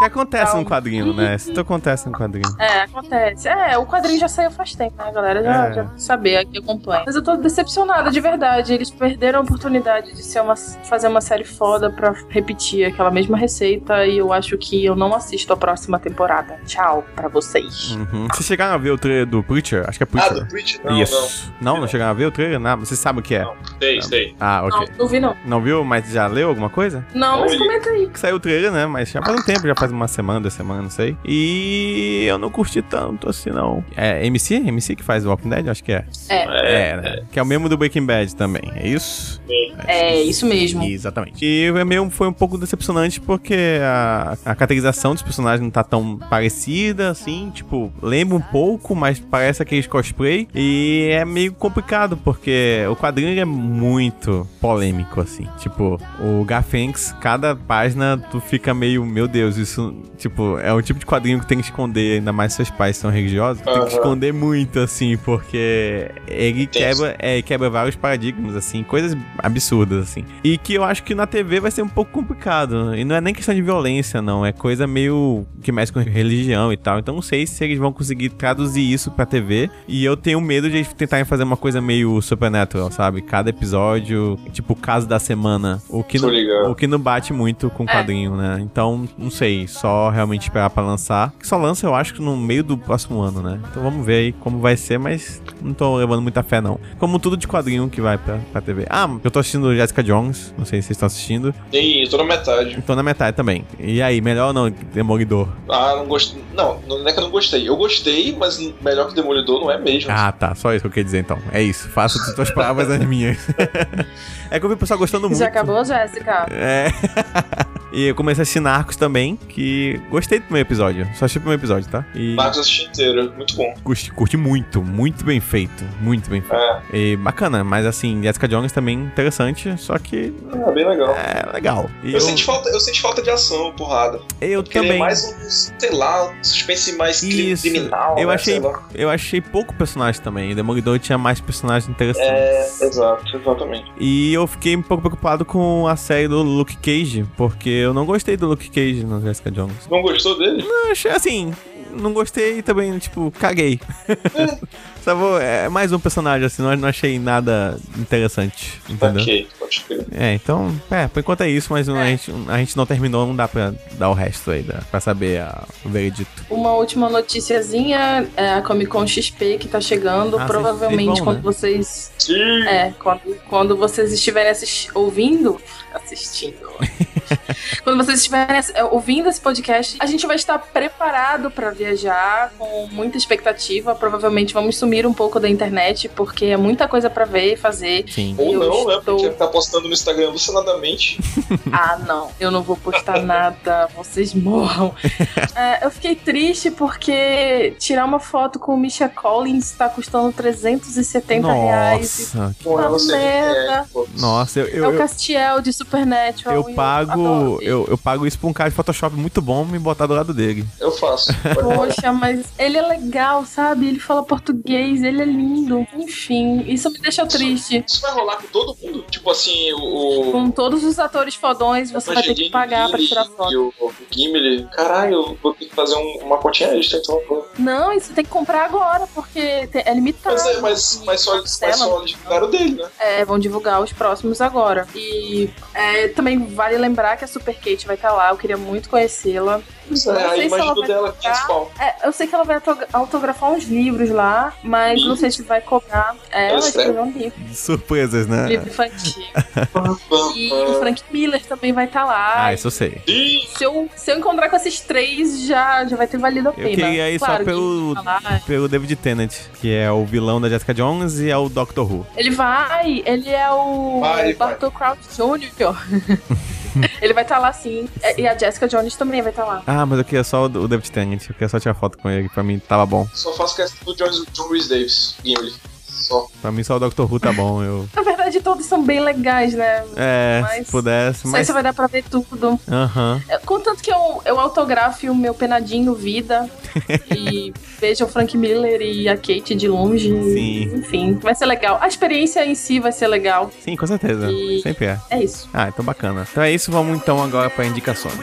[0.00, 0.60] que acontece Calma.
[0.60, 1.34] no quadrinho, né?
[1.36, 2.44] Isso acontece no quadrinho.
[2.58, 3.48] é, acontece.
[3.48, 5.42] É, o quadrinho já saiu faz tempo, né, galera?
[5.42, 5.72] Já, É.
[5.74, 7.02] já saber aqui acompanha.
[7.06, 8.72] Mas eu tô decepcionada de verdade.
[8.72, 13.36] Eles perderam a oportunidade de ser uma, fazer uma série foda pra repetir aquela mesma
[13.36, 16.58] receita e eu acho que eu não assisto a próxima temporada.
[16.66, 17.92] Tchau pra vocês.
[17.92, 18.26] Uhum.
[18.32, 19.84] Vocês chegaram a ver o trailer do Preacher?
[19.88, 20.34] Acho que é Ah, Preacher.
[20.44, 20.80] do Preach?
[20.84, 21.52] Não, Isso.
[21.60, 22.58] Não, não, chegaram a ver o trailer?
[22.58, 23.44] Não, vocês sabem o que é.
[23.44, 23.54] não.
[23.80, 24.36] Sei, sei.
[24.40, 24.88] Ah, ok.
[24.90, 25.36] Não, não vi não.
[25.44, 27.04] Não viu, mas já leu alguma coisa?
[27.14, 28.08] Não, mas comenta aí.
[28.08, 28.86] Que saiu o trailer, né?
[28.86, 31.16] Mas já faz um tempo, já faz uma semana, duas semanas, não sei.
[31.24, 33.84] E eu não curti tanto assim, não.
[33.96, 34.56] É MC?
[34.56, 35.68] MC que faz Walking Dead?
[35.68, 36.04] Acho que é.
[36.28, 37.22] É, É, né?
[37.30, 39.40] Que é o mesmo do Breaking Bad também, é isso?
[39.46, 39.72] Sim.
[39.86, 40.82] é isso mesmo.
[40.82, 41.44] Exatamente.
[41.44, 45.82] E é meio, foi um pouco decepcionante porque a, a caracterização dos personagens não tá
[45.82, 50.48] tão parecida, assim, tipo, lembra um pouco, mas parece aqueles cosplay.
[50.54, 55.46] E é meio complicado porque o quadrinho é muito polêmico, assim.
[55.58, 59.79] Tipo, o Garfanx, cada página tu fica meio, meu Deus, isso,
[60.18, 62.96] tipo, é um tipo de quadrinho que tem que esconder, ainda mais se seus pais
[62.96, 68.82] são religiosos, tem que esconder muito, assim, porque ele quebra, é, quebra vários paradigmas, assim,
[68.82, 70.24] coisas absurdas, assim.
[70.44, 72.94] E que eu acho que na TV vai ser um pouco complicado.
[72.94, 74.44] E não é nem questão de violência, não.
[74.44, 76.98] É coisa meio que mexe com religião e tal.
[76.98, 79.70] Então não sei se eles vão conseguir traduzir isso pra TV.
[79.88, 83.22] E eu tenho medo de eles tentarem fazer uma coisa meio supernatural, sabe?
[83.22, 85.82] Cada episódio, tipo, o caso da semana.
[85.88, 87.92] O que, não, o que não bate muito com o É.
[87.92, 88.58] quadrinho, né?
[88.60, 89.66] Então, não sei.
[89.70, 91.32] Só realmente esperar pra lançar.
[91.38, 93.60] Que só lança, eu acho, que no meio do próximo ano, né?
[93.70, 96.78] Então vamos ver aí como vai ser, mas não tô levando muita fé, não.
[96.98, 98.86] Como tudo de quadrinho que vai pra, pra TV.
[98.90, 100.54] Ah, eu tô assistindo Jessica Jones.
[100.58, 101.54] Não sei se vocês estão assistindo.
[101.72, 102.82] E tô na metade.
[102.82, 103.64] Tô na metade também.
[103.78, 105.48] E aí, melhor ou não, Demolidor?
[105.68, 106.42] Ah, não gostei.
[106.54, 107.68] Não, não é que eu não gostei.
[107.68, 110.10] Eu gostei, mas melhor que o Demolidor não é mesmo.
[110.10, 110.54] Ah, tá.
[110.54, 111.38] Só isso que eu queria dizer, então.
[111.52, 111.88] É isso.
[111.88, 113.38] Faça as tuas palavras as minhas.
[114.50, 115.38] é que eu vi o pessoal gostando muito.
[115.38, 116.46] Já acabou, Jéssica?
[116.50, 116.88] É.
[117.92, 121.04] e eu comecei a assistir Narcos também, que gostei do primeiro episódio.
[121.14, 122.04] Só assisti o primeiro episódio, tá?
[122.14, 123.32] E Marcos assisti inteiro.
[123.36, 123.74] Muito bom.
[123.82, 125.84] curti, curti muito, muito bem feito.
[126.00, 126.54] Muito bem feito.
[126.54, 131.14] É, E bacana, mas assim, Jessica Jones também interessante, só que é bem legal.
[131.16, 131.90] é legal.
[132.02, 134.20] Eu, eu, senti falta, eu senti falta de ação, porrada.
[134.40, 134.98] eu Queria também.
[134.98, 137.62] mais um, sei lá, suspense mais Isso.
[137.62, 138.18] criminal.
[138.18, 138.60] Eu né, achei,
[138.94, 140.54] eu achei pouco personagem também.
[140.54, 142.30] Demolidor tinha mais personagens interessantes.
[142.30, 143.84] É, exato, exatamente.
[143.98, 148.04] E eu fiquei um pouco preocupado com a série do Luke Cage, porque eu não
[148.06, 149.88] gostei do Luke Cage no Jessica Jones.
[149.90, 150.62] Não gostou dele?
[150.66, 151.52] Eu achei assim.
[151.92, 153.80] não gostei e também, tipo, caguei.
[155.02, 159.22] Sabe, é mais um personagem, assim, não, não achei nada interessante, entendeu?
[159.22, 160.06] Ok, pode crer.
[160.12, 163.34] É, então, é, por enquanto é isso, mas A, gente, a gente não terminou, não
[163.34, 166.30] dá pra dar o resto aí, dá, pra saber a, o veredito.
[166.50, 171.36] Uma última noticiazinha, é a Comic Con XP que tá chegando, Ah, provavelmente bom, quando
[171.36, 171.42] né?
[171.42, 172.12] vocês...
[172.18, 172.62] Sim.
[172.66, 174.52] É, quando, quando vocês estiverem
[174.94, 175.58] ouvindo,
[175.94, 176.68] assistindo,
[177.84, 182.86] quando vocês estiverem é, ouvindo esse podcast, a gente vai estar preparado pra viajar com
[182.90, 187.54] muita expectativa, provavelmente vamos sumir um pouco da internet, porque é muita coisa pra ver
[187.54, 188.04] e fazer.
[188.10, 188.34] Sim.
[188.38, 188.96] Ou Eu não, né?
[188.98, 191.18] estou- Porque tá postando no Instagram alucinadamente.
[191.72, 194.92] Ah, não, eu não vou postar nada, vocês morram.
[195.54, 201.52] É, eu fiquei triste porque tirar uma foto com o Misha Collins tá custando 370
[201.52, 202.32] reais.
[202.34, 203.16] Nossa, eu não sei.
[203.16, 203.86] merda.
[203.94, 206.54] É, nossa, eu, É eu, o eu, Castiel de Supernatural.
[206.56, 207.58] eu pago.
[207.62, 210.32] Eu, eu pago isso pra um cara de Photoshop muito bom me botar do lado
[210.34, 210.64] dele.
[210.78, 211.32] Eu faço.
[211.62, 213.88] Poxa, mas ele é legal, sabe?
[213.88, 215.86] Ele fala português, ele é lindo.
[215.96, 217.84] Enfim, isso me deixa triste.
[217.86, 219.04] Isso vai rolar com todo mundo?
[219.10, 220.30] Tipo assim, o.
[220.32, 223.74] Com todos os atores fodões, você vai ter que pagar pra tirar E foto.
[223.80, 224.66] o, o Gimli.
[224.72, 227.20] Caralho, eu vou ter que fazer um- uma continha extra, então.
[227.58, 230.34] Não, isso tem que comprar agora, porque é limitado.
[230.36, 231.76] Mas, é, mas, mas só, mas Cancela.
[231.76, 232.88] só divulgaram o dele, né?
[232.98, 234.86] É, vão divulgar os próximos agora.
[234.94, 238.88] E é, também vale lembrar que a Super Kate vai estar lá, eu queria muito
[238.88, 239.60] conhecê-la.
[239.90, 241.46] Eu é, a se ela imagem vai dela, 500 tocar.
[241.48, 241.72] pau.
[241.80, 245.42] É, eu sei que ela vai auto- autografar uns livros lá, mas não sei se
[245.42, 246.14] vai cobrar.
[246.30, 246.90] É, Ela ela escreve?
[246.90, 248.46] escreveu um livro, Surpresas, né?
[248.46, 249.24] livro infantil.
[250.36, 252.46] E o Frank Miller também vai estar lá.
[252.46, 253.02] Ah, isso eu sei.
[253.56, 256.56] Se eu, se eu encontrar com esses três, já, já vai ter valido a Eu
[256.56, 256.68] pena.
[256.70, 260.48] queria ir só Claro, pelo, tá lá, pelo David Tennant, que é o vilão da
[260.48, 262.06] Jessica Jones e é o Doctor Who.
[262.16, 264.34] Ele vai, ele é o Vai, vai.
[264.34, 265.50] Bartol Crouch Jr.
[267.02, 267.88] ele vai estar lá sim.
[268.16, 269.62] E a Jessica Jones também vai estar lá.
[269.66, 272.08] Ah, mas eu queria só o o David Tennant, eu queria só tirar foto com
[272.08, 273.06] ele, pra mim tava bom.
[273.12, 275.54] só faço questão do John, John Rhys Davis, Gimli.
[276.00, 276.26] Só.
[276.40, 277.88] Pra mim só o Doctor Who tá bom, eu...
[277.94, 279.84] Na verdade, todos são bem legais, né?
[279.96, 281.46] É, Mas- se pudesse, Não sei mas...
[281.46, 282.58] se vai dar pra ver tudo.
[282.70, 283.22] Aham.
[283.28, 286.48] É, Contanto que eu, eu autografe o meu penadinho vida
[287.14, 290.08] e veja o Frank Miller e a Kate de longe.
[290.08, 290.62] Sim.
[290.78, 291.78] Enfim, vai ser legal.
[291.80, 293.50] A experiência em si vai ser legal.
[293.60, 294.30] Sim, com certeza.
[294.30, 294.98] E- Sempre é.
[295.10, 295.48] É isso.
[295.52, 296.26] Ah, então bacana.
[296.30, 298.14] Então é isso, vamos então agora pra indicações.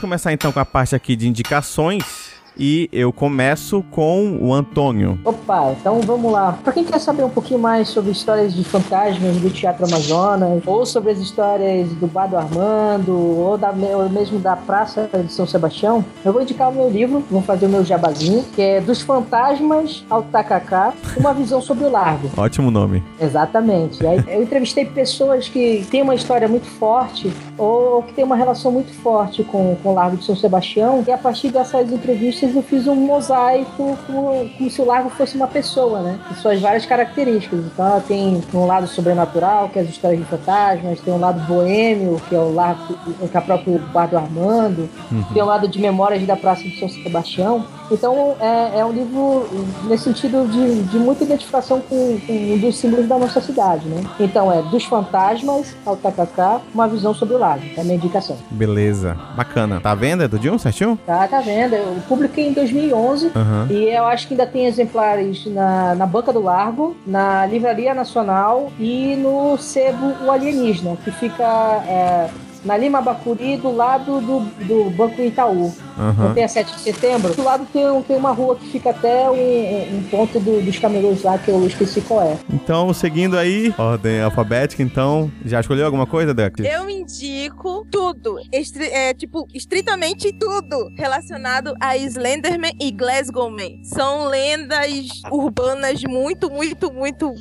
[0.00, 2.30] Vamos começar então com a parte aqui de indicações.
[2.58, 5.18] E eu começo com o Antônio.
[5.24, 6.58] Opa, então vamos lá.
[6.64, 10.84] Pra quem quer saber um pouquinho mais sobre histórias de fantasmas do Teatro Amazonas, ou
[10.84, 15.46] sobre as histórias do Bar do Armando, ou, da, ou mesmo da Praça de São
[15.46, 19.00] Sebastião, eu vou indicar o meu livro, vou fazer o meu jabazinho, que é Dos
[19.00, 22.30] Fantasmas ao Tacacá, uma visão sobre o largo.
[22.36, 23.02] Ótimo nome.
[23.20, 24.00] Exatamente.
[24.02, 28.90] Eu entrevistei pessoas que têm uma história muito forte ou que têm uma relação muito
[29.02, 31.04] forte com, com o Largo de São Sebastião.
[31.06, 35.36] E a partir dessas entrevistas eu fiz um mosaico como, como se o lago fosse
[35.36, 36.18] uma pessoa, né?
[36.26, 37.60] Com suas várias características.
[37.66, 41.46] Então ela tem um lado sobrenatural, que é as histórias de fantasmas, tem um lado
[41.46, 44.88] boêmio, que é o largo, que é o próprio Bar do Armando,
[45.34, 47.66] tem um lado de memórias da Praça de São Sebastião.
[47.90, 49.48] Então é, é um livro
[49.84, 54.02] nesse sentido de, de muita identificação com, com um dos símbolos da nossa cidade, né?
[54.18, 57.62] Então é dos fantasmas ao tacacá, uma visão sobre o lago.
[57.76, 58.36] É a minha indicação.
[58.50, 59.16] Beleza.
[59.36, 59.80] Bacana.
[59.80, 60.58] Tá à venda, Dudinho?
[60.58, 60.98] Certinho?
[61.06, 61.74] Tá, tá vendo?
[61.74, 63.66] Eu publiquei em 2011 Aham.
[63.70, 68.70] e eu acho que ainda tem exemplares na, na Banca do Largo, na Livraria Nacional
[68.78, 71.44] e no Sebo O Alienígena, que fica
[71.86, 72.28] é,
[72.64, 75.72] na Lima Bacuri, do lado do, do Banco Itaú.
[75.96, 76.34] Não Aham.
[76.34, 77.34] tem a 7 de setembro?
[77.34, 80.78] Do lado tem, um- tem uma rua que fica até um, um ponto do- dos
[80.78, 82.38] camelôs lá, que eu esqueci qual é.
[82.52, 85.30] Então, seguindo aí, ordem alfabética, então.
[85.44, 86.54] Já escolheu alguma coisa, Dex?
[86.60, 93.80] Eu indico tudo, estri- é, tipo, estritamente tudo relacionado a Slenderman e Glasgowman.
[93.84, 97.34] São lendas urbanas muito, muito, muito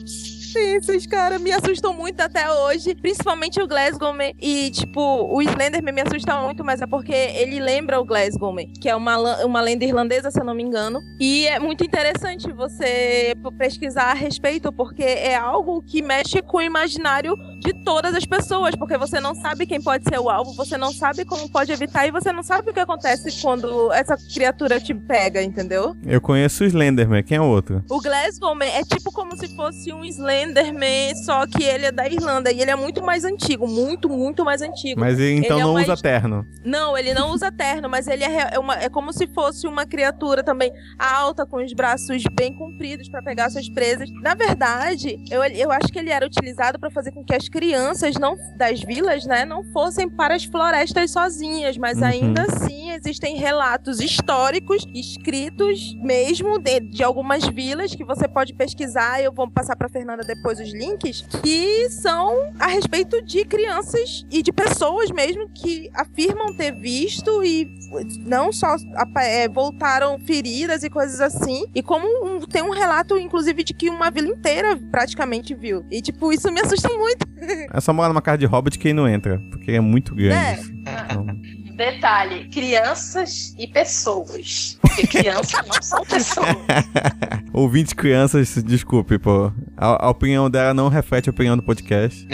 [0.52, 1.40] tensas, cara.
[1.40, 4.34] Me assustam muito até hoje, principalmente o Glasgowman.
[4.40, 8.90] E, tipo, o Slenderman me assusta muito, mas é porque ele lembra o Glasgowman, que
[8.90, 11.00] é uma, uma lenda irlandesa, se eu não me engano.
[11.20, 16.62] E é muito interessante você pesquisar a respeito, porque é algo que mexe com o
[16.62, 20.78] imaginário de todas as pessoas, porque você não sabe quem pode ser o alvo, você
[20.78, 24.80] não sabe como pode evitar e você não sabe o que acontece quando essa criatura
[24.80, 25.96] te pega, entendeu?
[26.06, 27.84] Eu conheço o Slenderman, quem é o outro?
[27.90, 32.52] O Glasgow é tipo como se fosse um Slenderman, só que ele é da Irlanda
[32.52, 35.00] e ele é muito mais antigo, muito, muito mais antigo.
[35.00, 36.46] Mas então Ele é não uma usa terno.
[36.64, 39.86] Não, ele não usa terno, mas ele é, é, uma- é como se fosse uma
[39.86, 44.10] criatura também alta, com os braços bem compridos pra pegar suas presas.
[44.22, 48.16] Na verdade, eu, eu acho que ele era utilizado pra fazer com que as crianças
[48.16, 52.04] não, das vilas, né, não fossem para as florestas sozinhas, mas Uhum.
[52.06, 59.22] ainda assim existem relatos históricos escritos mesmo de, de algumas vilas que você pode pesquisar.
[59.22, 64.42] Eu vou passar pra Fernanda depois os links que são a respeito de crianças e
[64.42, 67.68] de pessoas mesmo que afirmam ter visto e
[68.26, 68.76] não só
[69.18, 71.66] é, voltaram feridas e coisas assim.
[71.74, 75.84] E como um- tem um relato, inclusive, de que uma vila inteira praticamente viu.
[75.90, 77.28] E, tipo, isso me assusta muito.
[77.72, 80.36] É só morar numa casa de Hobbit que ele não entra, porque é muito grande.
[80.86, 81.04] É.
[81.06, 81.26] Então,
[81.80, 84.78] Detalhe: crianças e pessoas.
[84.82, 86.48] Porque crianças não são pessoas.
[87.54, 89.50] Ouvinte crianças, desculpe, pô.
[89.78, 92.28] A, a opinião dela não reflete a opinião do podcast.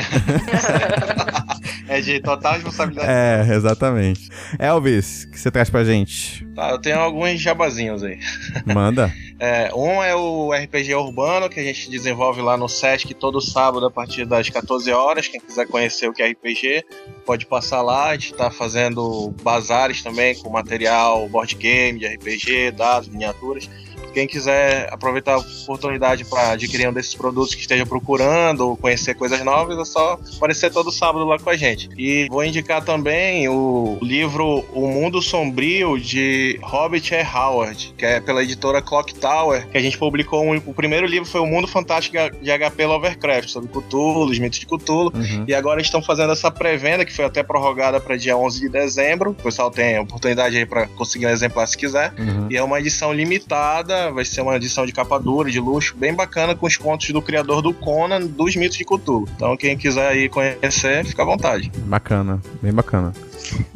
[1.96, 3.10] É de total responsabilidade.
[3.10, 4.30] É, exatamente.
[4.60, 6.46] Elvis, o que você traz pra gente?
[6.54, 8.20] Tá, eu tenho alguns jabazinhos aí.
[8.66, 9.12] Manda.
[9.38, 13.86] É, um é o RPG Urbano, que a gente desenvolve lá no Sesc todo sábado
[13.86, 15.28] a partir das 14 horas.
[15.28, 16.86] Quem quiser conhecer o que é RPG,
[17.26, 18.12] pode passar lá.
[18.12, 23.70] A gente tá fazendo bazares também com material, board game, de RPG, dados, miniaturas.
[24.16, 29.14] Quem quiser aproveitar a oportunidade para adquirir um desses produtos que esteja procurando ou conhecer
[29.14, 31.90] coisas novas, é só aparecer todo sábado lá com a gente.
[31.98, 37.38] E vou indicar também o livro O Mundo Sombrio de Robert E.
[37.38, 40.46] Howard, que é pela editora Clock Tower, que a gente publicou.
[40.46, 44.60] um- o primeiro livro foi O Mundo Fantástico de HP Lovecraft, sobre Cthulhu, os mitos
[44.60, 45.12] de Cthulhu.
[45.14, 45.44] Uhum.
[45.46, 49.32] E agora estão fazendo essa pré-venda, que foi até prorrogada para dia 11 de dezembro.
[49.32, 52.14] O pessoal tem a oportunidade aí para conseguir um exemplar se quiser.
[52.18, 52.48] Uhum.
[52.50, 56.14] E é uma edição limitada, vai ser uma edição de capa dura, de luxo, bem
[56.14, 59.28] bacana, com os contos do criador do Conan, dos mitos de Cthulhu.
[59.36, 61.72] Então, quem quiser aí conhecer, fica à vontade.
[61.78, 63.14] Bacana, bem bacana.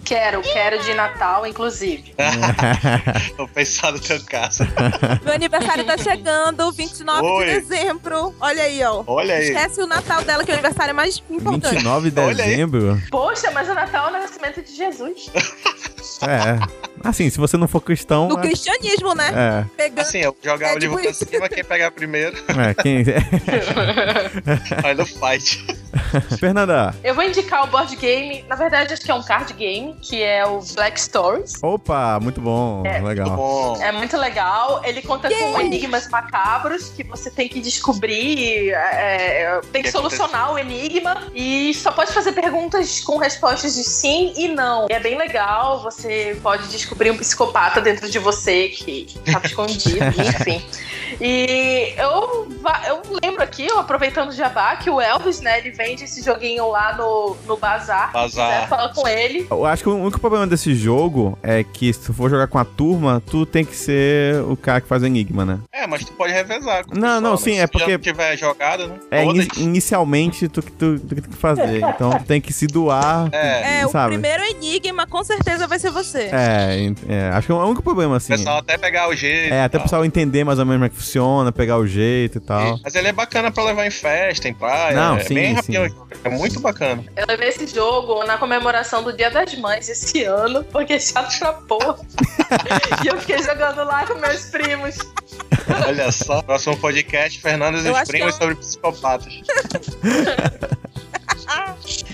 [0.04, 2.16] Quero, quero de Natal, inclusive.
[3.38, 4.64] Tô pensando no teu caso.
[5.24, 7.46] Meu aniversário tá chegando, 29 Oi.
[7.46, 8.34] de dezembro.
[8.40, 9.04] Olha aí, ó.
[9.06, 9.50] Olha aí.
[9.50, 11.76] Esquece o Natal dela, que é o aniversário mais importante.
[11.76, 13.02] 29 de dezembro?
[13.12, 15.30] Poxa, mas o Natal é o nascimento de Jesus.
[16.22, 16.79] É.
[17.04, 18.28] Assim, se você não for cristão.
[18.28, 19.32] No é- cristianismo, né?
[19.34, 20.00] É, Pegando.
[20.00, 23.04] Assim, eu jogar É o livro tipo pra cima, quem pegar primeiro, é, quem.
[24.82, 25.66] vai no fight.
[26.40, 29.96] Fernanda, Eu vou indicar o board game, na verdade acho que é um card game,
[30.02, 31.62] que é o Black Stories.
[31.62, 33.36] opa, muito bom, É, legal.
[33.36, 34.82] Bom, É muito legal.
[34.84, 40.54] Ele conta com enigmas macabros que você tem que descobrir, é, tem que que solucionar
[40.54, 44.88] o enigma e só pode fazer perguntas com respostas de sim e não.
[44.90, 45.82] E é bem legal.
[45.82, 50.64] Você pode descobrir um psicopata dentro de você que estava escondido, enfim.
[51.20, 52.48] E eu,
[52.88, 56.94] eu lembro aqui, aproveitando o Jabá, que o Elvis, né, ele vende esse joguinho lá
[56.98, 58.12] no, no bazar.
[58.12, 58.30] Bazar.
[58.30, 59.48] Se quiser, fala com ele.
[59.50, 62.58] Eu acho que o único problema desse jogo é que se tu for jogar com
[62.58, 65.60] a turma, tu tem que ser o cara que faz o enigma, né?
[65.72, 66.84] é, mas tu pode revezar.
[66.86, 67.38] com o Não, pessoal, não, né?
[67.38, 68.96] sim, Se é tu porque- já tiver jogado, né?
[69.10, 71.80] É, ini- inicialmente tu, que- tu, tu que tem que fazer.
[72.00, 73.30] Então tu tem que se doar.
[73.32, 74.14] É, É, o sabe?
[74.14, 76.30] primeiro enigma com certeza vai ser você.
[76.32, 78.34] É, é, acho que é o único problema, o assim.
[78.34, 79.54] pessoal até pegar o jeito.
[79.54, 82.38] É, até o pessoal entender mais ou menos como é que funciona, pegar o jeito
[82.38, 82.80] e tal.
[82.84, 84.96] Mas ele é bacana pra levar em festa, em praia.
[84.96, 85.54] Não, é sim, bem sim.
[85.76, 86.08] rapidinho.
[86.24, 87.04] É muito bacana.
[87.16, 91.54] Eu levei esse jogo na comemoração do Dia das Mães esse ano, porque chato pra
[91.54, 91.98] porra.
[93.04, 94.98] e eu fiquei jogando lá com meus primos.
[95.88, 96.42] Olha só.
[96.42, 99.34] Próximo podcast, Fernandes Eu e os primos é um- sobre psicopatas.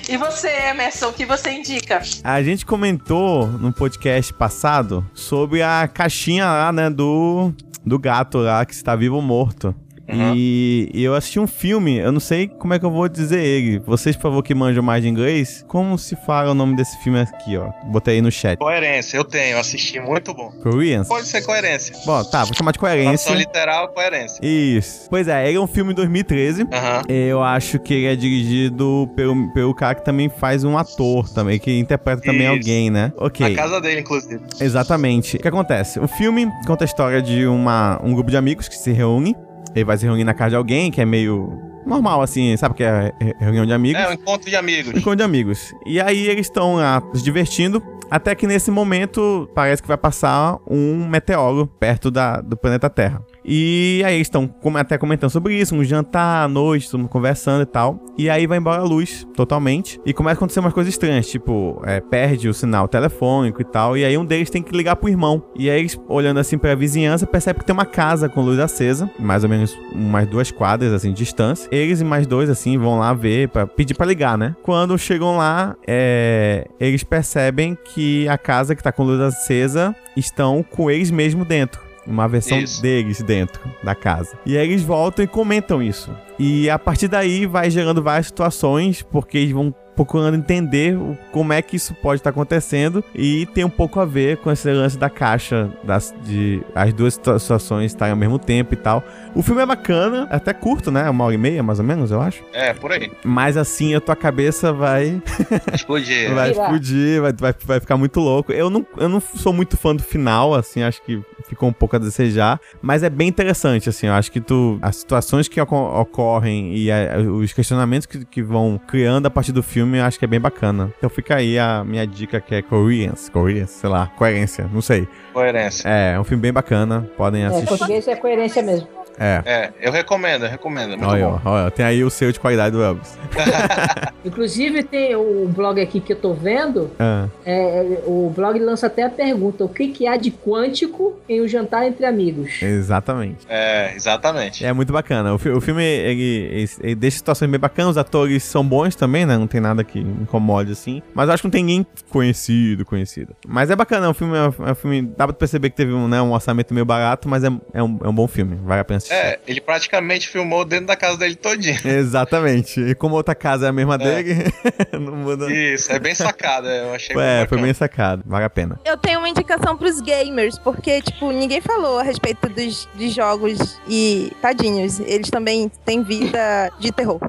[0.08, 2.02] E você, Emerson, o que você indica?
[2.24, 7.52] A gente comentou no podcast passado sobre a caixinha lá, né, do,
[7.84, 9.76] do gato lá, que está vivo ou morto.
[10.08, 10.34] Uhum.
[10.36, 13.44] E, e eu assisti um filme, eu não sei como é que eu vou dizer
[13.44, 13.80] ele.
[13.80, 17.20] Vocês, por favor, que manjam mais de inglês, como se fala o nome desse filme
[17.20, 17.72] aqui, ó?
[17.86, 18.58] Botei aí no chat.
[18.58, 20.52] Coerência, eu tenho, assisti, muito bom.
[20.62, 21.08] Koreans?
[21.08, 21.96] Pode ser coerência.
[22.06, 23.32] Bom, tá, vou chamar de coerência.
[23.32, 24.40] Tradução literal, coerência.
[24.44, 25.08] Isso.
[25.10, 26.68] Pois é, ele é um filme de 2013.
[26.72, 27.02] Aham.
[27.10, 31.60] Eu acho que ele é dirigido pelo, pelo cara que também faz um ator também,
[31.60, 32.52] que interpreta também Isso.
[32.52, 33.12] alguém, né?
[33.18, 33.50] Ok.
[33.50, 34.42] Na casa dele, inclusive.
[34.60, 35.38] Exatamente.
[35.38, 36.00] O que acontece?
[36.00, 39.36] O filme conta a história de uma, um grupo de amigos que se reúne.
[39.76, 42.76] Ele vai se reunir na casa de alguém, que é meio normal, assim, sabe?
[42.76, 44.02] Que é re- reunião de amigos.
[44.02, 44.92] É, um encontro de amigos.
[44.94, 45.74] Encontro de amigos.
[45.86, 47.84] E aí eles estão lá se divertindo.
[48.10, 53.22] Até que nesse momento parece que vai passar um meteoro perto da, do planeta Terra.
[53.46, 57.62] E aí eles estão até comentando sobre isso, um jantar à noite, todo mundo conversando
[57.62, 58.00] e tal.
[58.18, 60.00] E aí vai embora a luz totalmente.
[60.06, 63.96] E começa a acontecer umas coisas estranhas, tipo, é, perde o sinal telefônico e tal.
[63.96, 65.44] E aí um deles tem que ligar pro irmão.
[65.56, 69.10] E aí eles, olhando assim pra vizinhança, percebe que tem uma casa com luz acesa,
[69.20, 71.70] mais ou menos umas duas quadras assim de distância.
[71.72, 74.56] Eles e mais dois assim vão lá ver pra pedir pra ligar, né?
[74.64, 80.64] Quando chegam lá, é, eles percebem que a casa que tá com luz acesa estão
[80.64, 81.85] com eles mesmo dentro.
[82.06, 82.82] Uma versão Isso.
[82.82, 84.38] deles dentro da casa.
[84.46, 86.16] E aí eles voltam e comentam isso.
[86.38, 90.98] E a partir daí vai gerando várias situações, porque eles vão procurando entender
[91.32, 94.70] como é que isso pode estar acontecendo e tem um pouco a ver com esse
[94.72, 99.04] lance da caixa das, de as duas situa- situações estarem ao mesmo tempo e tal.
[99.34, 101.10] O filme é bacana, é até curto, né?
[101.10, 102.44] Uma hora e meia, mais ou menos, eu acho.
[102.54, 103.12] É, por aí.
[103.24, 105.22] Mas assim, a tua cabeça vai
[105.74, 106.34] Explodir.
[106.34, 106.64] vai Sei lá.
[106.66, 108.52] explodir, vai, vai, vai ficar muito louco.
[108.52, 111.96] Eu não, eu não sou muito fã do final, assim, acho que ficou um pouco
[111.96, 115.76] a desejar, mas é bem interessante, assim, eu acho que tu, as situações que oco-
[116.02, 120.18] ocorrem e a- os questionamentos que, que vão criando a partir do filme, eu acho
[120.18, 120.92] que é bem bacana.
[120.98, 125.08] Então fica aí a minha dica que é Koreans, Koreans, sei lá, coerência, não sei.
[125.34, 125.88] Coerência.
[125.88, 127.68] É, é um filme bem bacana, podem É, assistir.
[127.68, 128.88] português é coerência mesmo.
[129.20, 129.42] É.
[129.46, 130.94] É, eu recomendo, eu recomendo.
[130.94, 131.42] É muito Olha, bom.
[131.46, 133.18] olha, tem aí o selo de qualidade do Elvis.
[134.26, 139.04] Inclusive tem o blog aqui que eu tô vendo, Ah, é, o blog lança até
[139.04, 142.62] a pergunta, o que, que há de quântico em o jantar entre amigos?
[142.62, 143.46] exatamente.
[143.48, 144.66] É, exatamente.
[144.66, 145.34] É muito bacana.
[145.34, 147.92] O, fi- o filme, ele, ele- ele deixa situações bem bacanas.
[147.92, 149.38] Os atores são bons também, né?
[149.38, 151.02] Não tem nada que incomode, assim.
[151.14, 153.36] Mas eu acho que não tem ninguém conhecido, conhecido.
[153.48, 154.08] Mas é bacana.
[154.08, 154.36] É um filme...
[154.36, 156.86] É um, é um filme dá pra perceber que teve um, né, um orçamento meio
[156.86, 158.58] barato, mas é, é, um, é um bom filme.
[158.64, 159.00] Vale a pena.
[159.10, 161.80] É, ele praticamente filmou dentro da casa dele todinho.
[161.86, 162.80] Exatamente.
[162.80, 163.98] E como a outra casa é a mesma É.
[163.98, 164.54] dele,
[164.94, 165.52] não muda.
[165.52, 168.24] Isso, é bem sacada, eu achei É, foi bem sacado.
[168.26, 168.80] Vale a pena.
[168.86, 173.80] Eu tenho uma indicação pros gamers, porque, tipo, ninguém falou a respeito dos, dos jogos
[173.88, 175.00] e tadinhos.
[175.00, 177.20] Eles também têm vida de terror.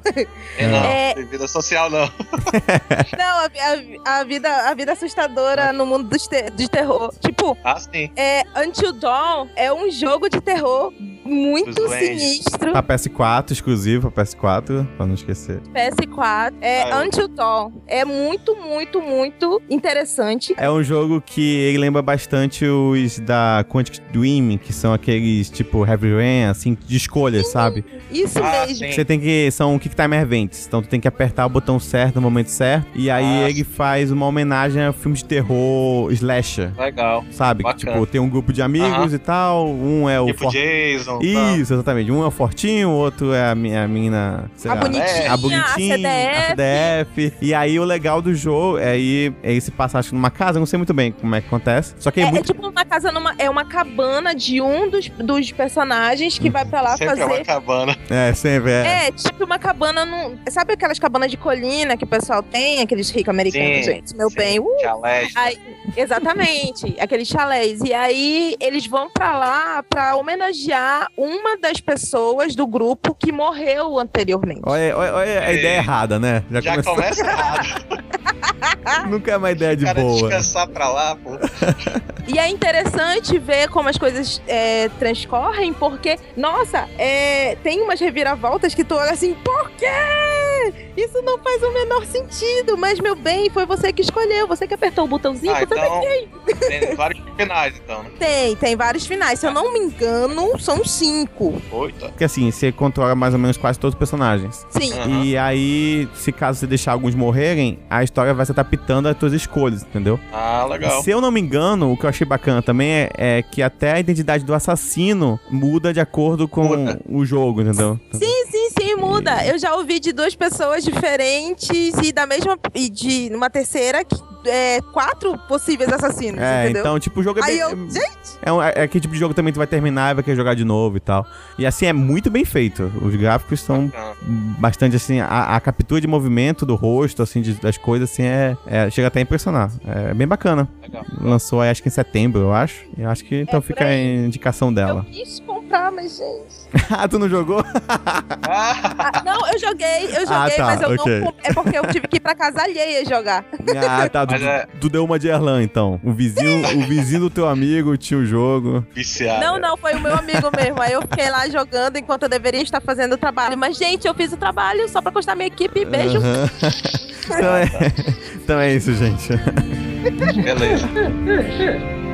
[0.58, 1.14] É, Não, É.
[1.14, 2.06] tem vida social não.
[3.18, 3.46] Não, a,
[4.06, 7.12] a- a vida, a vida assustadora no mundo dos te- de terror.
[7.20, 8.10] Tipo, Ah, sim.
[8.16, 10.92] é, Until Dawn é um jogo de terror
[11.26, 12.72] muito sinistro.
[12.72, 15.60] Pra PS4, exclusivo pra PS4, pra não esquecer.
[15.74, 16.54] PS4.
[16.60, 17.72] É Ah, Until Dawn.
[17.86, 20.54] É muito, muito, muito interessante.
[20.56, 25.84] É um jogo que ele lembra bastante os da Quantic Dream, que são aqueles tipo
[25.86, 27.84] Heavy Rain, assim, de escolha, sabe?
[28.10, 28.76] Isso Ah, mesmo.
[28.76, 28.92] sim.
[28.92, 29.50] Você tem que.
[29.50, 30.66] São Kick Time Events.
[30.66, 32.86] Então tu tem que apertar o botão certo no momento certo.
[32.94, 36.72] E aí Ah, ele faz uma homenagem a filmes de terror slasher.
[36.78, 37.24] Legal.
[37.30, 37.62] Sabe?
[37.64, 37.92] Que, Bacana.
[37.92, 39.14] tipo, tem um grupo de amigos Aham.
[39.14, 39.68] e tal.
[39.68, 40.26] Um é o.
[40.26, 41.15] Tipo for- Jason.
[41.22, 42.10] Isso, exatamente.
[42.10, 44.50] Um é o fortinho, o outro é a, mi- a menina.
[44.56, 46.36] sei A lá, bonitinha, a a bonitinha, CDF.
[46.36, 47.32] a CDF.
[47.42, 50.58] E aí o legal do jogo é aí, é aí se passar acho, numa casa,
[50.58, 51.94] eu não sei muito bem como é que acontece.
[51.98, 52.46] Só que é, É, é muito.
[52.52, 53.34] tipo uma casa numa.
[53.38, 57.28] É uma cabana de um dos, dos personagens que vai pra lá Sempre é uma
[57.34, 57.44] fazer.
[57.44, 57.96] cabana.
[58.10, 59.06] É, sempre é.
[59.08, 60.36] É, tipo uma cabana num.
[60.50, 62.80] Sabe aquelas cabanas de colina que o pessoal tem?
[62.82, 64.16] Aqueles ricos americanos, Sim, gente?
[64.16, 64.36] Meu sim.
[64.36, 64.58] bem.
[64.60, 65.32] Uh, Chalés.
[65.36, 65.58] Aí,
[65.96, 67.80] exatamente, aqueles chalés.
[67.82, 73.98] E aí eles vão pra lá pra homenagear uma das pessoas do grupo que morreu
[73.98, 74.60] anteriormente.
[74.64, 75.58] Olha, olha, olha a Ei.
[75.58, 76.42] ideia errada, né?
[76.50, 76.94] Já, Já começou.
[76.94, 77.86] começa errado.
[79.10, 80.12] Nunca é uma ideia de cara boa.
[80.28, 81.30] descansar pra lá, pô.
[82.28, 88.74] E é interessante ver como as coisas é, transcorrem, porque, nossa, é, tem umas reviravoltas
[88.74, 89.86] que tu olha assim, por quê?
[90.96, 92.76] Isso não faz o menor sentido.
[92.76, 96.00] Mas, meu bem, foi você que escolheu, você que apertou o botãozinho, Ah, você então
[96.68, 98.02] tem vários finais, então.
[98.02, 98.10] né?
[98.18, 99.38] tem, tem vários finais.
[99.40, 101.60] Se eu não me engano, são cinco.
[101.70, 102.06] Oito.
[102.06, 104.66] Porque assim, você controla mais ou menos quase todos os personagens.
[104.70, 104.92] Sim.
[104.92, 105.24] Aham.
[105.24, 109.32] E aí, se caso você deixar alguns morrerem, a história vai se adaptando às tuas
[109.32, 110.18] escolhas, entendeu?
[110.32, 111.02] Ah, legal.
[111.02, 113.92] Se eu não me engano, o que eu achei bacana também é, é que até
[113.92, 117.00] a identidade do assassino muda de acordo com Muda.
[117.08, 117.98] o jogo, entendeu?
[118.12, 118.55] Sim, sim,
[119.16, 119.46] muda.
[119.46, 122.58] Eu já ouvi de duas pessoas diferentes e da mesma.
[122.74, 124.16] E de uma terceira, que,
[124.48, 126.80] é, quatro possíveis assassinos, É, entendeu?
[126.82, 127.58] então, tipo, o jogo é Aí bem.
[127.60, 128.06] eu, gente,
[128.42, 130.36] É, um, é aquele tipo de jogo também que tu vai terminar e vai querer
[130.36, 131.26] jogar de novo e tal.
[131.58, 132.90] E assim, é muito bem feito.
[133.02, 133.90] Os gráficos são
[134.58, 135.20] bastante assim.
[135.20, 139.08] A, a captura de movimento do rosto, assim, de- das coisas, assim, é, é- Chega
[139.08, 139.70] até a impressionar.
[139.86, 140.68] É bem bacana.
[140.82, 141.04] Legal.
[141.20, 142.84] Lançou, aí, acho que em setembro, eu acho.
[142.96, 145.06] E eu acho que então É, fica a indicação eu dela.
[145.10, 146.86] quis comprar, mas, gente.
[146.90, 147.62] ah, tu não jogou?
[148.48, 151.20] Ah, Ah, não, eu joguei, eu joguei, Ah, tá, mas eu ok.
[151.20, 151.34] não.
[151.42, 153.44] É porque eu tive que ir pra casa alheia jogar.
[153.88, 154.26] Ah, tá.
[154.26, 156.00] Tu, é- tu deu uma de Erlan, então.
[156.02, 158.84] O vizinho, o vizinho do teu amigo tinha o jogo.
[158.94, 159.40] viciado.
[159.40, 160.80] Não, não, foi o meu amigo mesmo.
[160.80, 163.56] Aí eu fiquei lá jogando enquanto eu deveria estar fazendo o trabalho.
[163.58, 165.84] Mas, gente, eu fiz o trabalho só pra constar minha equipe.
[165.84, 166.18] Beijo.
[166.18, 166.50] Aham.
[167.24, 167.66] então, é,
[168.36, 169.28] então é isso, gente.
[170.42, 170.86] Beleza.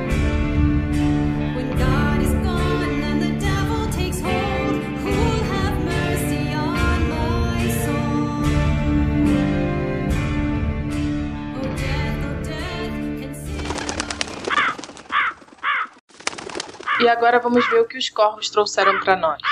[17.03, 19.43] E agora vamos ver o que os corvos trouxeram pra nós.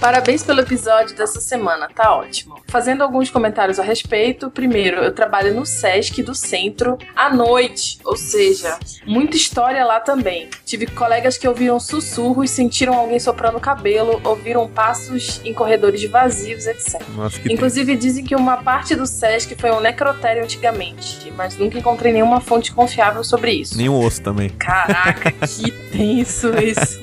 [0.00, 2.56] Parabéns pelo episódio dessa semana, tá ótimo.
[2.68, 4.50] Fazendo alguns comentários a respeito.
[4.50, 10.48] Primeiro, eu trabalho no SESC do centro à noite, ou seja, muita história lá também.
[10.64, 16.66] Tive colegas que ouviram sussurros, sentiram alguém soprando o cabelo, ouviram passos em corredores vazios,
[16.66, 17.02] etc.
[17.14, 22.10] Nossa, Inclusive dizem que uma parte do SESC foi um necrotério antigamente, mas nunca encontrei
[22.10, 23.76] nenhuma fonte confiável sobre isso.
[23.76, 24.48] Nem o osso também.
[24.48, 26.98] Caraca, que tenso isso.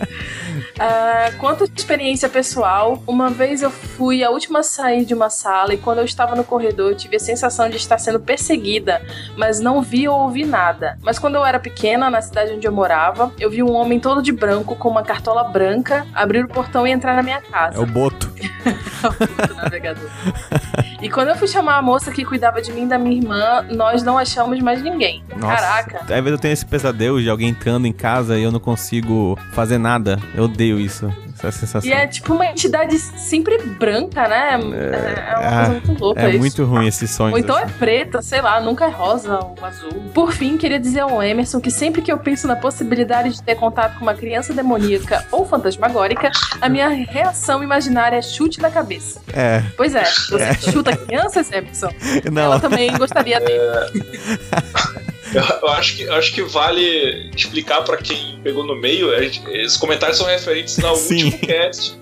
[0.79, 5.29] Ah, quanto à experiência pessoal, uma vez eu fui a última a sair de uma
[5.29, 9.01] sala e quando eu estava no corredor eu tive a sensação de estar sendo perseguida,
[9.35, 10.97] mas não vi ou ouvi nada.
[11.01, 14.21] Mas quando eu era pequena, na cidade onde eu morava, eu vi um homem todo
[14.21, 17.77] de branco com uma cartola branca abrir o portão e entrar na minha casa.
[17.77, 18.27] É o boto.
[19.47, 20.09] do navegador.
[21.01, 23.65] E quando eu fui chamar a moça que cuidava de mim e da minha irmã,
[23.69, 25.23] nós não achamos mais ninguém.
[25.35, 25.55] Nossa.
[25.55, 25.99] Caraca.
[26.01, 29.37] Às vezes eu tenho esse pesadelo de alguém entrando em casa e eu não consigo
[29.53, 30.19] fazer nada.
[30.33, 31.11] Eu odeio isso.
[31.35, 31.89] Essa sensação.
[31.89, 34.53] E é tipo uma entidade sempre branca, né?
[34.53, 36.39] É, é uma ah, coisa muito louca É isso.
[36.39, 37.33] muito ruim esses sonhos.
[37.33, 37.73] Ou então é assim.
[37.77, 39.91] preta, sei lá, nunca é rosa ou azul.
[40.13, 43.55] Por fim, queria dizer ao Emerson que sempre que eu penso na possibilidade de ter
[43.55, 49.21] contato com uma criança demoníaca ou fantasmagórica, a minha reação imaginária é chute na cabeça.
[49.33, 49.63] É.
[49.75, 51.89] Pois é, você chuta crianças, Emerson?
[52.31, 52.41] Não.
[52.41, 53.61] Ela também gostaria dele.
[55.33, 59.09] Eu, acho que, eu acho que vale explicar pra quem pegou no meio.
[59.23, 61.25] gente- Esses comentários são referentes ao Sim.
[61.25, 61.97] último cast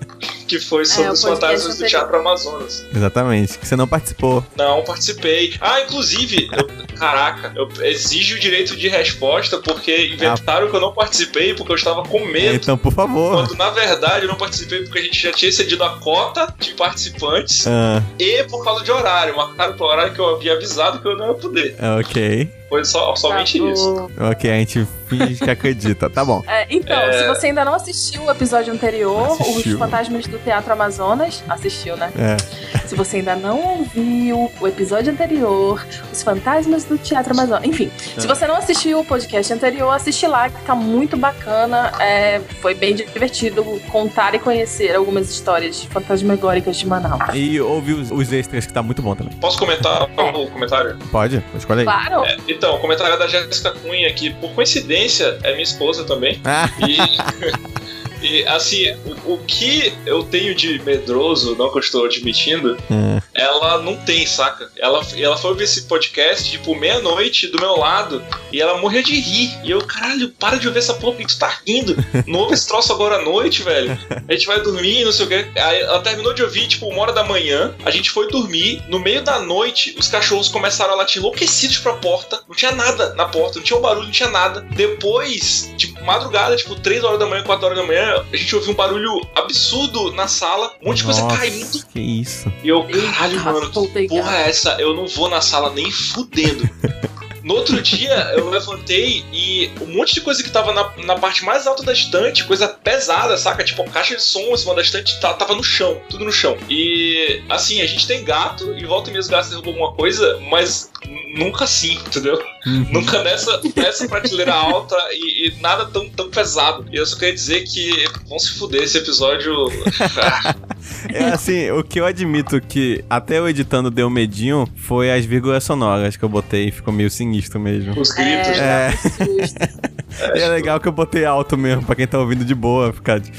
[0.47, 1.88] que foi sobre É, os fantasmas do.
[1.88, 2.85] Teatro Amazonas.
[2.95, 3.57] Exatamente.
[3.57, 4.45] Que você não participou.
[4.55, 5.55] Não, participei.
[5.59, 10.93] Ah, inclusive, eu- caraca, eu exijo o direito de resposta porque inventaram que eu não
[10.93, 12.55] participei porque eu estava com medo.
[12.55, 13.47] Então, por favor.
[13.47, 16.71] Quando na verdade eu não participei porque a gente já tinha excedido a cota de
[16.75, 19.35] participantes Ah, e por causa de horário.
[19.35, 21.75] Marcaram pro horário que eu havia avisado que eu não ia poder.
[21.99, 22.49] ok.
[22.67, 24.12] Foi só, somente Tá isso.
[24.32, 26.10] Ok, a gente finge que acredita.
[26.10, 26.43] Tá bom.
[26.47, 27.19] É, então, É.
[27.21, 29.73] se você ainda não assistiu o episódio anterior, Assistiu.
[29.73, 32.12] Os Fantasmas do Teatro Amazonas, assistiu, né?
[32.17, 32.85] É.
[32.88, 37.65] Se você ainda não ouviu o episódio anterior, Os Fantasmas do Teatro Amazonas.
[37.65, 41.91] Enfim, se você não assistiu o podcast anterior, assiste lá, que tá muito bacana.
[42.00, 47.21] É, foi bem divertido contar e conhecer algumas histórias fantasmagóricas de Manaus.
[47.34, 49.34] E ouvi os, os extras que tá muito bom também.
[49.38, 50.98] Posso comentar o comentário?
[51.12, 51.43] Pode?
[51.56, 51.86] Escolhe aí.
[51.86, 52.24] Claro!
[52.48, 56.39] Então, o comentário é da Jéssica Cunha, que por coincidência é minha esposa também.
[56.43, 56.98] Ah, E,
[58.25, 63.21] e, assim, o, o que eu tenho de medroso, não que eu estou admitindo, é.
[63.33, 64.69] ela não tem, saca?
[64.77, 69.13] Ela, ela foi ouvir esse podcast, tipo, meia-noite do meu lado, e ela morria de
[69.19, 69.55] rir.
[69.63, 71.95] E eu, caralho, para de ouvir essa porra, porque tu tá rindo.
[72.25, 73.97] Não ouve esse troço agora à noite, velho.
[74.27, 75.45] A gente vai dormir, não sei o quê.
[75.55, 77.75] Aí ela terminou de ouvir, tipo, uma hora da manhã.
[77.85, 78.81] A gente foi dormir.
[78.88, 82.41] No meio da noite, os cachorros começaram a latir enlouquecidos pra porta.
[82.47, 84.61] Não tinha nada na porta, não tinha um barulho, não tinha nada.
[84.71, 88.72] Depois, tipo, madrugada, tipo, 3 horas da manhã, 4 horas da manhã, a gente ouviu
[88.72, 91.86] um barulho absurdo na sala, um monte de coisa Nossa, caindo.
[91.88, 92.52] Que isso.
[92.63, 94.78] E eu, Eita, caralho, mano, que porra é essa?
[94.80, 96.70] Eu não vou na sala nem fudendo.
[97.46, 101.46] No outro dia, eu levantei e um monte de coisa que tava na, na parte
[101.46, 103.63] mais alta da estante, coisa pesada, saca?
[103.63, 106.58] Tipo, a caixa de som em cima da estante tava no chão, tudo no chão.
[106.68, 110.39] E, assim, a gente tem gato e volta e meia os gatos derrubam alguma coisa,
[110.50, 110.89] mas
[111.38, 112.41] nunca assim, entendeu?
[112.65, 112.88] Uhum.
[112.91, 116.86] Nunca nessa, nessa prateleira alta e, e nada tão, tão pesado.
[116.91, 119.54] E eu só queria dizer que vão se fuder esse episódio.
[121.12, 125.63] É assim, o que eu admito que até eu editando deu medinho foi as vírgulas
[125.63, 128.00] sonoras que eu botei, ficou meio sinistro mesmo.
[128.00, 128.58] Os gritos.
[128.60, 129.94] É, É.
[130.36, 133.19] E é legal que eu botei alto mesmo, pra quem tá ouvindo de boa, ficar,
[133.19, 133.32] de-